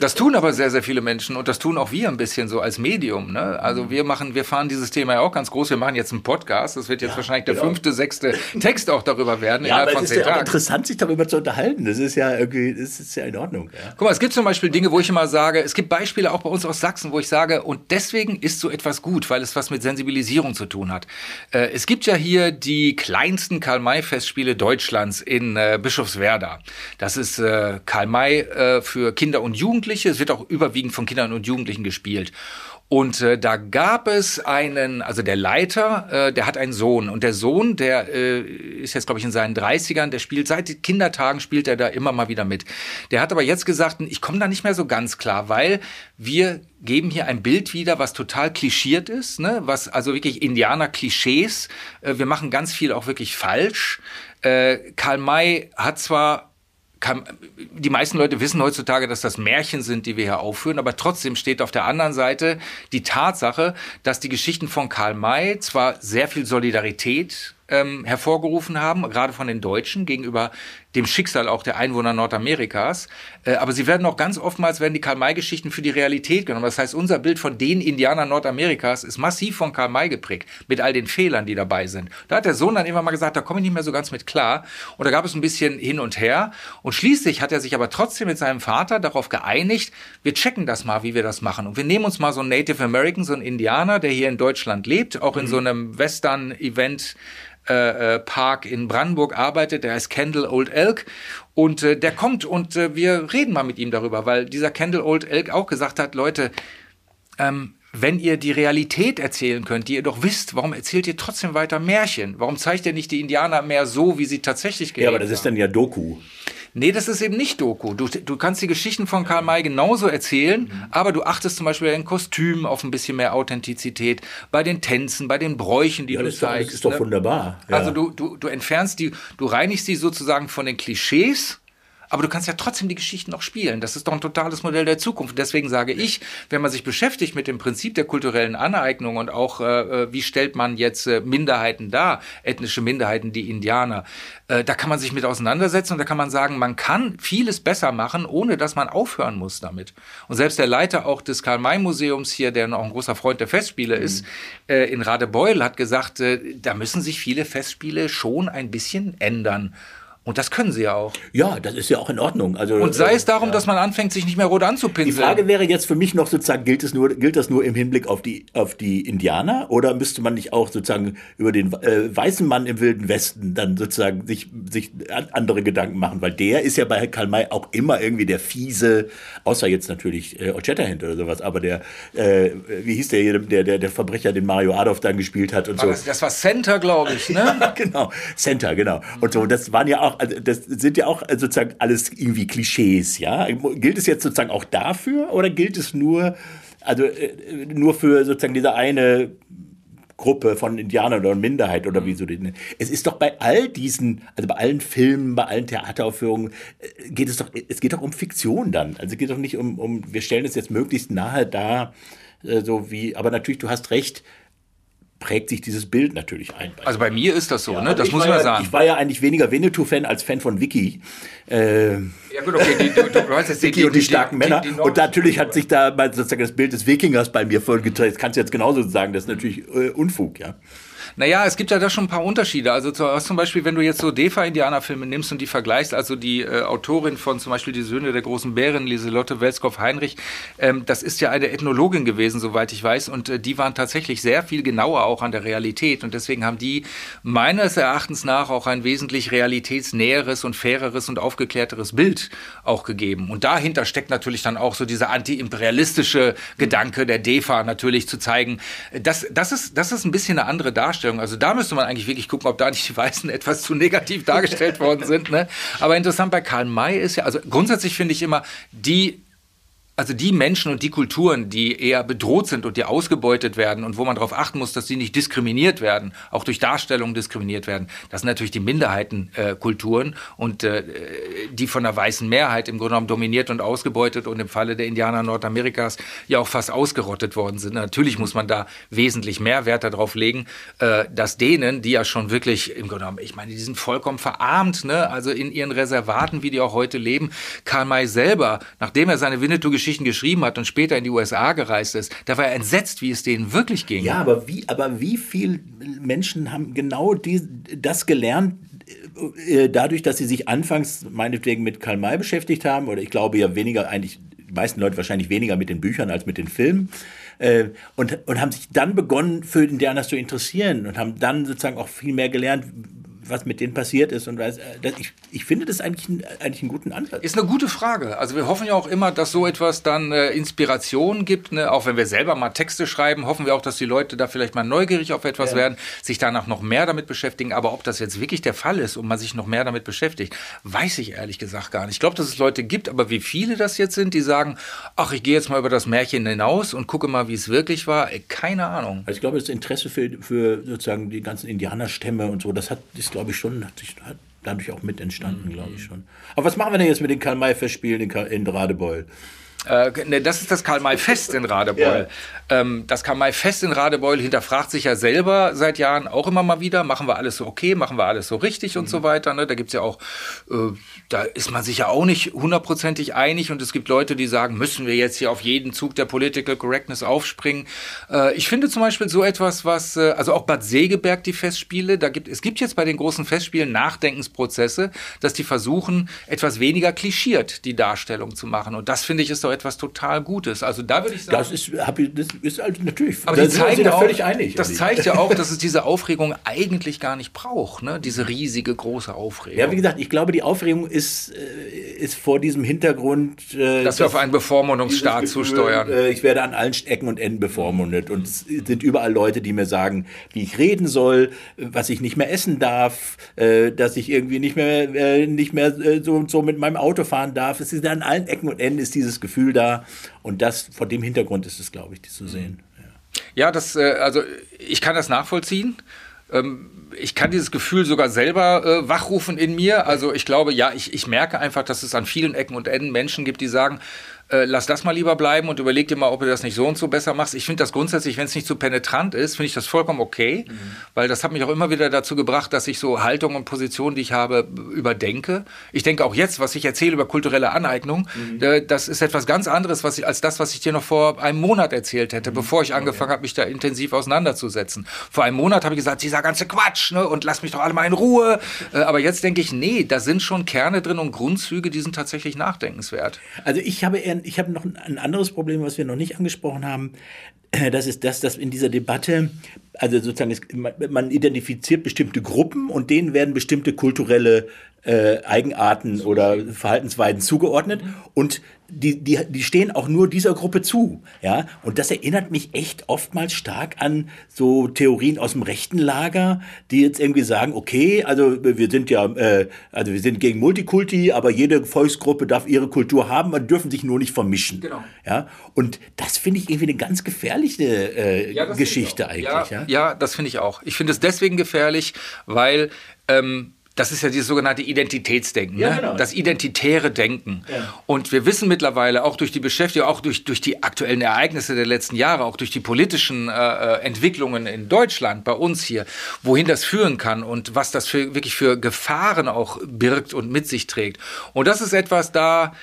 [0.00, 2.60] Das tun aber sehr, sehr viele Menschen und das tun auch wir ein bisschen so
[2.60, 3.32] als Medium.
[3.32, 3.60] Ne?
[3.60, 5.68] Also wir machen, wir fahren dieses Thema ja auch ganz groß.
[5.68, 6.78] Wir machen jetzt einen Podcast.
[6.78, 7.66] Das wird jetzt ja, wahrscheinlich der genau.
[7.66, 9.66] fünfte, sechste Text auch darüber werden.
[9.66, 11.84] Ja, aber es ist ja auch interessant, sich darüber zu unterhalten.
[11.84, 13.68] Das ist ja irgendwie, das ist ja in Ordnung.
[13.74, 13.90] Ja.
[13.90, 16.40] Guck mal, es gibt zum Beispiel Dinge, wo ich immer sage, es gibt Beispiele auch
[16.40, 19.54] bei uns aus Sachsen, wo ich sage, und deswegen ist so etwas gut, weil es
[19.54, 21.06] was mit Sensibilisierung zu tun hat.
[21.50, 26.60] Äh, es gibt ja hier die kleinsten Karl-May-Festspiele Deutschlands in äh, Bischofswerda.
[26.96, 28.46] Das ist äh, Karl May
[28.82, 30.10] für Kinder und Jugendliche Jugendliche.
[30.10, 32.32] Es wird auch überwiegend von Kindern und Jugendlichen gespielt.
[32.88, 37.08] Und äh, da gab es einen, also der Leiter, äh, der hat einen Sohn.
[37.08, 40.82] Und der Sohn, der äh, ist jetzt, glaube ich, in seinen 30ern, der spielt seit
[40.82, 42.64] Kindertagen, spielt er da immer mal wieder mit.
[43.12, 45.78] Der hat aber jetzt gesagt, ich komme da nicht mehr so ganz klar, weil
[46.18, 49.60] wir geben hier ein Bild wieder, was total klischiert ist, ne?
[49.62, 51.68] was also wirklich Indianer-Klischees.
[52.00, 54.00] Äh, wir machen ganz viel auch wirklich falsch.
[54.42, 56.49] Äh, Karl May hat zwar
[57.00, 57.24] kann,
[57.56, 61.34] die meisten Leute wissen heutzutage, dass das Märchen sind, die wir hier aufführen, aber trotzdem
[61.34, 62.58] steht auf der anderen Seite
[62.92, 69.02] die Tatsache, dass die Geschichten von Karl May zwar sehr viel Solidarität ähm, hervorgerufen haben,
[69.08, 70.50] gerade von den Deutschen gegenüber
[70.94, 73.08] dem Schicksal auch der Einwohner Nordamerikas.
[73.44, 76.64] Äh, aber sie werden auch ganz oftmals werden die Karl-May-Geschichten für die Realität genommen.
[76.64, 80.80] Das heißt, unser Bild von den Indianern Nordamerikas ist massiv von Karl May geprägt, mit
[80.80, 82.10] all den Fehlern, die dabei sind.
[82.28, 84.10] Da hat der Sohn dann immer mal gesagt, da komme ich nicht mehr so ganz
[84.10, 84.64] mit klar.
[84.96, 86.52] Und da gab es ein bisschen hin und her.
[86.82, 90.84] Und schließlich hat er sich aber trotzdem mit seinem Vater darauf geeinigt, wir checken das
[90.84, 91.66] mal, wie wir das machen.
[91.66, 94.38] Und wir nehmen uns mal so einen Native American, so einen Indianer, der hier in
[94.38, 95.48] Deutschland lebt, auch in mhm.
[95.48, 97.14] so einem Western-Event
[97.70, 101.06] äh, äh, Park in Brandenburg arbeitet, der heißt Kendall Old Elk.
[101.54, 105.02] Und äh, der kommt und äh, wir reden mal mit ihm darüber, weil dieser Kendall
[105.02, 106.50] Old Elk auch gesagt hat, Leute,
[107.38, 111.54] ähm, wenn ihr die Realität erzählen könnt, die ihr doch wisst, warum erzählt ihr trotzdem
[111.54, 112.34] weiter Märchen?
[112.38, 115.14] Warum zeigt ihr nicht die Indianer mehr so, wie sie tatsächlich gelebt haben?
[115.14, 116.16] Ja, aber das ist dann ja Doku.
[116.74, 117.94] Nee, das ist eben nicht Doku.
[117.94, 120.84] Du, du kannst die Geschichten von Karl May genauso erzählen, mhm.
[120.90, 124.80] aber du achtest zum Beispiel bei den Kostümen auf ein bisschen mehr Authentizität, bei den
[124.80, 126.68] Tänzen, bei den Bräuchen, die ja, du zeigst.
[126.68, 127.00] Das ist doch ne?
[127.00, 127.60] wunderbar.
[127.68, 127.76] Ja.
[127.76, 131.59] Also du, du, du entfernst die, du reinigst die sozusagen von den Klischees
[132.10, 133.80] aber du kannst ja trotzdem die Geschichten noch spielen.
[133.80, 135.38] Das ist doch ein totales Modell der Zukunft.
[135.38, 136.20] Deswegen sage ich,
[136.50, 140.22] wenn man sich beschäftigt mit dem Prinzip der kulturellen Aneignung und auch, äh, äh, wie
[140.22, 144.04] stellt man jetzt äh, Minderheiten dar, ethnische Minderheiten, die Indianer,
[144.48, 147.60] äh, da kann man sich mit auseinandersetzen und da kann man sagen, man kann vieles
[147.60, 149.94] besser machen, ohne dass man aufhören muss damit.
[150.26, 153.96] Und selbst der Leiter auch des Karl-May-Museums hier, der noch ein großer Freund der Festspiele
[153.96, 154.02] mhm.
[154.02, 154.24] ist,
[154.68, 159.74] äh, in Radebeul, hat gesagt, äh, da müssen sich viele Festspiele schon ein bisschen ändern.
[160.22, 161.14] Und das können sie ja auch.
[161.32, 162.54] Ja, das ist ja auch in Ordnung.
[162.54, 163.52] Also, und sei es darum, ja.
[163.52, 165.16] dass man anfängt, sich nicht mehr rot anzupinseln.
[165.16, 167.74] Die Frage wäre jetzt für mich noch sozusagen, gilt, es nur, gilt das nur im
[167.74, 172.14] Hinblick auf die, auf die Indianer oder müsste man nicht auch sozusagen über den äh,
[172.14, 174.92] weißen Mann im Wilden Westen dann sozusagen sich, sich
[175.32, 176.20] andere Gedanken machen?
[176.20, 179.08] Weil der ist ja bei Karl May auch immer irgendwie der fiese,
[179.44, 181.80] außer jetzt natürlich äh, Shatterhand oder sowas, aber der,
[182.12, 182.50] äh,
[182.84, 185.86] wie hieß der, der, der, der Verbrecher, den Mario Adolf dann gespielt hat und war
[185.86, 185.90] so.
[185.92, 187.56] Das, das war Center, glaube ich, ne?
[187.58, 189.00] ja, genau, Center, genau.
[189.22, 193.18] Und so, das waren ja auch, also das sind ja auch sozusagen alles irgendwie Klischees,
[193.18, 193.46] ja.
[193.50, 196.36] Gilt es jetzt sozusagen auch dafür oder gilt es nur,
[196.80, 199.32] also äh, nur für sozusagen diese eine
[200.20, 202.26] Gruppe von Indianern oder Minderheit oder wie so.
[202.78, 207.30] Es ist doch bei all diesen, also bei allen Filmen, bei allen Theateraufführungen, äh, geht
[207.30, 208.96] es doch, es geht doch um Fiktion dann.
[208.98, 211.94] Also es geht doch nicht um, um wir stellen es jetzt möglichst nahe da,
[212.44, 214.22] äh, so wie, aber natürlich, du hast recht,
[215.20, 216.72] prägt sich dieses Bild natürlich ein.
[216.84, 217.94] Also bei mir ist das so, ja, ne?
[217.94, 218.64] Das muss man ja, sagen.
[218.64, 221.00] Ich war ja eigentlich weniger Winnetou-Fan als Fan von Vicky.
[221.48, 221.98] Äh, ja
[222.44, 224.62] gut, okay, die, du, du weißt jetzt Vicky die, und die, die starken die, Männer.
[224.82, 228.10] und natürlich hat sich da sozusagen das Bild des Wikingers bei mir vorgetragen.
[228.10, 230.54] Das kannst du jetzt genauso sagen, das ist natürlich äh, Unfug, ja.
[231.20, 232.72] Naja, es gibt ja da schon ein paar Unterschiede.
[232.72, 236.62] Also zum Beispiel, wenn du jetzt so Defa-Indianerfilme nimmst und die vergleichst, also die äh,
[236.62, 240.16] Autorin von zum Beispiel Die Söhne der großen Bären, Lieselotte Welskow-Heinrich,
[240.58, 244.22] ähm, das ist ja eine Ethnologin gewesen, soweit ich weiß, und äh, die waren tatsächlich
[244.22, 246.86] sehr viel genauer auch an der Realität und deswegen haben die
[247.22, 252.30] meines Erachtens nach auch ein wesentlich realitätsnäheres und faireres und aufgeklärteres Bild
[252.64, 253.28] auch gegeben.
[253.28, 258.58] Und dahinter steckt natürlich dann auch so dieser anti-imperialistische Gedanke der DEFA natürlich zu zeigen.
[258.98, 261.20] Das, das, ist, das ist ein bisschen eine andere Darstellung Darstellung.
[261.20, 264.24] Also da müsste man eigentlich wirklich gucken, ob da nicht die Weißen etwas zu negativ
[264.24, 265.30] dargestellt worden sind.
[265.30, 265.48] Ne?
[265.80, 268.42] Aber interessant bei Karl May ist ja, also grundsätzlich finde ich immer,
[268.72, 269.20] die
[270.00, 273.98] also die Menschen und die Kulturen, die eher bedroht sind und die ausgebeutet werden und
[273.98, 277.86] wo man darauf achten muss, dass sie nicht diskriminiert werden, auch durch Darstellungen diskriminiert werden,
[278.08, 280.84] das sind natürlich die Minderheitenkulturen äh, und äh,
[281.52, 284.86] die von der weißen Mehrheit im Grunde genommen dominiert und ausgebeutet und im Falle der
[284.86, 287.74] Indianer Nordamerikas ja auch fast ausgerottet worden sind.
[287.74, 290.46] Natürlich muss man da wesentlich mehr Wert darauf legen,
[290.78, 294.18] äh, dass denen, die ja schon wirklich im Grunde genommen, ich meine, die sind vollkommen
[294.18, 295.10] verarmt, ne?
[295.10, 297.32] also in ihren Reservaten, wie die auch heute leben.
[297.66, 301.52] Karl May selber, nachdem er seine Winnetou-Geschichte Geschichten geschrieben hat und später in die USA
[301.52, 304.04] gereist ist, da war er entsetzt, wie es denen wirklich ging.
[304.04, 305.58] Ja, aber wie, aber wie viele
[306.00, 307.42] Menschen haben genau die,
[307.76, 308.54] das gelernt,
[309.48, 313.38] äh, dadurch, dass sie sich anfangs meinetwegen mit Karl May beschäftigt haben, oder ich glaube
[313.38, 316.88] ja weniger, eigentlich die meisten Leute wahrscheinlich weniger mit den Büchern als mit den Filmen,
[317.38, 321.78] äh, und, und haben sich dann begonnen, für Indianer zu interessieren und haben dann sozusagen
[321.78, 322.66] auch viel mehr gelernt,
[323.30, 324.28] was mit denen passiert ist.
[324.28, 327.22] Und was, äh, das, ich, ich finde das eigentlich, eigentlich einen guten Ansatz.
[327.22, 328.18] Ist eine gute Frage.
[328.18, 331.52] Also wir hoffen ja auch immer, dass so etwas dann äh, Inspiration gibt.
[331.52, 331.70] Ne?
[331.70, 334.54] Auch wenn wir selber mal Texte schreiben, hoffen wir auch, dass die Leute da vielleicht
[334.54, 335.56] mal neugierig auf etwas ja.
[335.56, 337.52] werden, sich danach noch mehr damit beschäftigen.
[337.52, 340.34] Aber ob das jetzt wirklich der Fall ist und man sich noch mehr damit beschäftigt,
[340.64, 341.96] weiß ich ehrlich gesagt gar nicht.
[341.96, 344.56] Ich glaube, dass es Leute gibt, aber wie viele das jetzt sind, die sagen,
[344.96, 347.86] ach, ich gehe jetzt mal über das Märchen hinaus und gucke mal, wie es wirklich
[347.86, 349.02] war, ey, keine Ahnung.
[349.06, 352.78] Also ich glaube, das Interesse für, für sozusagen die ganzen Indianerstämme und so, das hat,
[352.94, 355.52] ist, glaube ich, schon, hat sich hat dadurch auch mit entstanden, mhm.
[355.52, 356.04] glaube ich schon.
[356.34, 359.06] Aber was machen wir denn jetzt mit den Karl-May-Festspielen in, in Radebeul?
[359.66, 362.08] Äh, ne, das ist das Karl-May-Fest in Radebeul.
[362.48, 362.60] Ja.
[362.60, 366.82] Ähm, das Karl-May-Fest in Radebeul hinterfragt sich ja selber seit Jahren auch immer mal wieder,
[366.82, 368.80] machen wir alles so okay, machen wir alles so richtig mhm.
[368.80, 369.34] und so weiter.
[369.34, 369.46] Ne?
[369.46, 369.98] Da gibt's ja auch,
[370.50, 370.72] äh,
[371.10, 374.56] da ist man sich ja auch nicht hundertprozentig einig und es gibt Leute, die sagen,
[374.56, 377.66] müssen wir jetzt hier auf jeden Zug der Political Correctness aufspringen.
[378.10, 382.08] Äh, ich finde zum Beispiel so etwas, was, also auch Bad Segeberg, die Festspiele, da
[382.08, 387.64] gibt, es gibt jetzt bei den großen Festspielen Nachdenkensprozesse, dass die versuchen, etwas weniger klischiert
[387.64, 388.74] die Darstellung zu machen.
[388.74, 390.62] Und das finde ich ist doch etwas total Gutes.
[390.62, 391.38] Also da würde ich sagen.
[391.38, 393.18] Das ist, ich, das ist halt natürlich.
[393.26, 394.54] Aber die zeigen da völlig einig.
[394.54, 398.00] Das zeigt ja auch, dass es diese Aufregung eigentlich gar nicht braucht, ne?
[398.00, 399.58] Diese riesige große Aufregung.
[399.58, 403.54] Ja, wie gesagt, ich glaube, die Aufregung ist, äh, ist vor diesem Hintergrund.
[403.54, 405.90] Äh, dass wir auf einen Bevormundungsstaat Gefühl, zusteuern.
[405.90, 408.10] Äh, ich werde an allen Ecken und Enden bevormundet.
[408.10, 412.16] Und es sind überall Leute, die mir sagen, wie ich reden soll, was ich nicht
[412.16, 416.30] mehr essen darf, äh, dass ich irgendwie nicht mehr, äh, nicht mehr äh, so und
[416.30, 417.60] so mit meinem Auto fahren darf.
[417.60, 419.84] Es ist an allen Ecken und Enden ist dieses Gefühl Gefühl da.
[420.22, 422.62] Und das vor dem Hintergrund ist es, glaube ich, die zu sehen.
[422.76, 424.22] Ja, ja das, äh, also
[424.58, 425.76] ich kann das nachvollziehen.
[426.30, 429.86] Ähm, ich kann dieses Gefühl sogar selber äh, wachrufen in mir.
[429.86, 432.92] Also ich glaube, ja, ich, ich merke einfach, dass es an vielen Ecken und Enden
[432.92, 433.80] Menschen gibt, die sagen,
[434.30, 436.66] äh, lass das mal lieber bleiben und überleg dir mal, ob du das nicht so
[436.66, 437.34] und so besser machst.
[437.34, 440.00] Ich finde das grundsätzlich, wenn es nicht zu so penetrant ist, finde ich das vollkommen
[440.00, 440.54] okay, mhm.
[440.94, 443.96] weil das hat mich auch immer wieder dazu gebracht, dass ich so Haltungen und Positionen,
[443.96, 445.44] die ich habe, überdenke.
[445.72, 448.42] Ich denke auch jetzt, was ich erzähle über kulturelle Aneignung, mhm.
[448.42, 451.22] äh, das ist etwas ganz anderes was ich, als das, was ich dir noch vor
[451.22, 452.34] einem Monat erzählt hätte, mhm.
[452.34, 453.12] bevor ich angefangen okay.
[453.14, 454.86] habe, mich da intensiv auseinanderzusetzen.
[455.10, 457.74] Vor einem Monat habe ich gesagt, dieser ganze Quatsch, ne, und lass mich doch alle
[457.74, 458.38] mal in Ruhe.
[458.72, 461.94] Äh, aber jetzt denke ich, nee, da sind schon Kerne drin und Grundzüge, die sind
[461.94, 463.18] tatsächlich nachdenkenswert.
[463.44, 466.64] Also ich habe eher ich habe noch ein anderes Problem, was wir noch nicht angesprochen
[466.64, 466.92] haben.
[467.72, 469.30] Das ist das, dass in dieser Debatte,
[469.74, 470.40] also sozusagen, es,
[470.88, 474.46] man identifiziert bestimmte Gruppen und denen werden bestimmte kulturelle
[474.82, 477.82] äh, Eigenarten oder Verhaltensweisen zugeordnet
[478.14, 478.40] und
[478.72, 481.02] die, die, die stehen auch nur dieser Gruppe zu.
[481.22, 481.46] Ja?
[481.62, 486.40] Und das erinnert mich echt oftmals stark an so Theorien aus dem rechten Lager,
[486.70, 491.12] die jetzt irgendwie sagen, okay, also wir sind ja, äh, also wir sind gegen Multikulti,
[491.12, 494.60] aber jede Volksgruppe darf ihre Kultur haben, man dürfen sich nur nicht vermischen.
[494.60, 494.82] Genau.
[495.04, 495.28] Ja?
[495.54, 499.24] Und das finde ich irgendwie eine ganz gefährliche äh, ja, Geschichte eigentlich.
[499.24, 499.64] Ja, ja?
[499.66, 500.62] ja das finde ich auch.
[500.64, 501.94] Ich finde es deswegen gefährlich,
[502.26, 502.70] weil
[503.08, 505.76] ähm, das ist ja dieses sogenannte Identitätsdenken, ja, ne?
[505.76, 505.96] genau.
[505.96, 507.46] das identitäre Denken.
[507.48, 507.74] Ja.
[507.86, 511.64] Und wir wissen mittlerweile auch durch die Beschäftigung, auch durch, durch die aktuellen Ereignisse der
[511.64, 515.86] letzten Jahre, auch durch die politischen äh, äh, Entwicklungen in Deutschland, bei uns hier,
[516.22, 520.46] wohin das führen kann und was das für, wirklich für Gefahren auch birgt und mit
[520.46, 520.98] sich trägt.
[521.32, 522.54] Und das ist etwas, da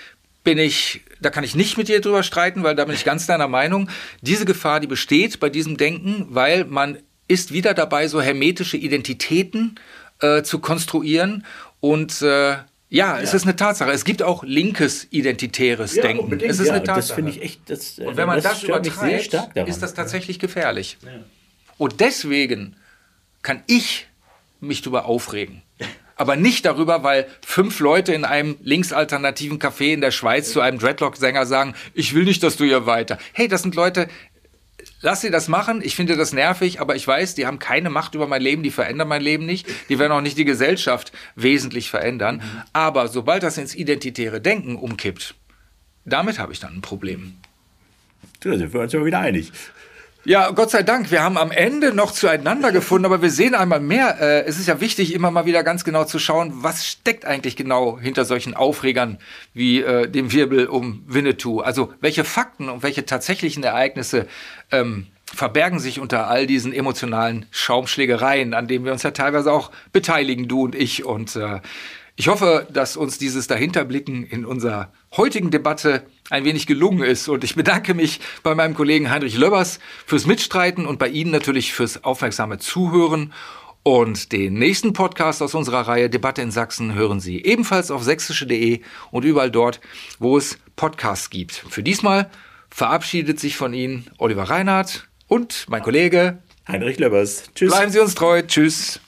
[0.44, 3.26] bin ich, da kann ich nicht mit dir drüber streiten, weil da bin ich ganz
[3.26, 3.90] deiner Meinung.
[4.22, 9.80] Diese Gefahr, die besteht bei diesem Denken, weil man ist wieder dabei, so hermetische Identitäten
[10.22, 11.46] äh, zu konstruieren.
[11.80, 12.58] Und äh,
[12.90, 13.92] ja, ja, es ist eine Tatsache.
[13.92, 16.24] Es gibt auch linkes identitäres ja, Denken.
[16.24, 16.52] Unbedingt.
[16.52, 17.08] Es ist ja, eine Tatsache.
[17.08, 17.70] Das finde ich echt.
[17.70, 19.34] Das, und wenn man das, das übertreibt,
[19.68, 20.98] ist das tatsächlich gefährlich.
[21.78, 22.76] Und deswegen
[23.42, 24.08] kann ich
[24.60, 25.62] mich darüber aufregen.
[26.16, 30.80] Aber nicht darüber, weil fünf Leute in einem linksalternativen Café in der Schweiz zu einem
[30.80, 33.20] Dreadlock-Sänger sagen, ich will nicht, dass du hier weiter.
[33.34, 34.08] Hey, das sind Leute,
[35.02, 35.82] lass sie das machen.
[35.84, 38.72] Ich finde das nervig, aber ich weiß, die haben keine Macht über mein Leben, die
[38.72, 39.68] verändern mein Leben nicht.
[39.90, 42.42] Die werden auch nicht die Gesellschaft wesentlich verändern.
[42.74, 45.36] Aber sobald das ins identitäre Denken umkippt,
[46.06, 47.36] damit habe ich dann ein Problem.
[48.40, 49.52] Da sind wir uns ja wieder einig.
[50.28, 53.80] Ja, Gott sei Dank, wir haben am Ende noch zueinander gefunden, aber wir sehen einmal
[53.80, 57.24] mehr, äh, es ist ja wichtig, immer mal wieder ganz genau zu schauen, was steckt
[57.24, 59.20] eigentlich genau hinter solchen Aufregern
[59.54, 61.62] wie äh, dem Wirbel um Winnetou.
[61.62, 64.28] Also welche Fakten und welche tatsächlichen Ereignisse
[64.70, 69.72] ähm, verbergen sich unter all diesen emotionalen Schaumschlägereien, an denen wir uns ja teilweise auch
[69.94, 71.06] beteiligen, du und ich.
[71.06, 71.62] Und äh,
[72.18, 77.30] ich hoffe, dass uns dieses Dahinterblicken in unserer heutigen Debatte ein wenig gelungen ist.
[77.30, 81.74] Und ich bedanke mich bei meinem Kollegen Heinrich Löbbers fürs Mitstreiten und bei Ihnen natürlich
[81.74, 83.34] fürs aufmerksame Zuhören.
[83.84, 88.82] Und den nächsten Podcast aus unserer Reihe Debatte in Sachsen hören Sie ebenfalls auf sächsische.de
[89.12, 89.80] und überall dort,
[90.20, 91.54] wo es Podcasts gibt.
[91.54, 92.30] Für diesmal
[92.70, 97.44] verabschiedet sich von Ihnen Oliver Reinhardt und mein Kollege Heinrich Löbbers.
[97.56, 97.72] Tschüss.
[97.72, 98.42] Bleiben Sie uns treu.
[98.42, 99.00] Tschüss.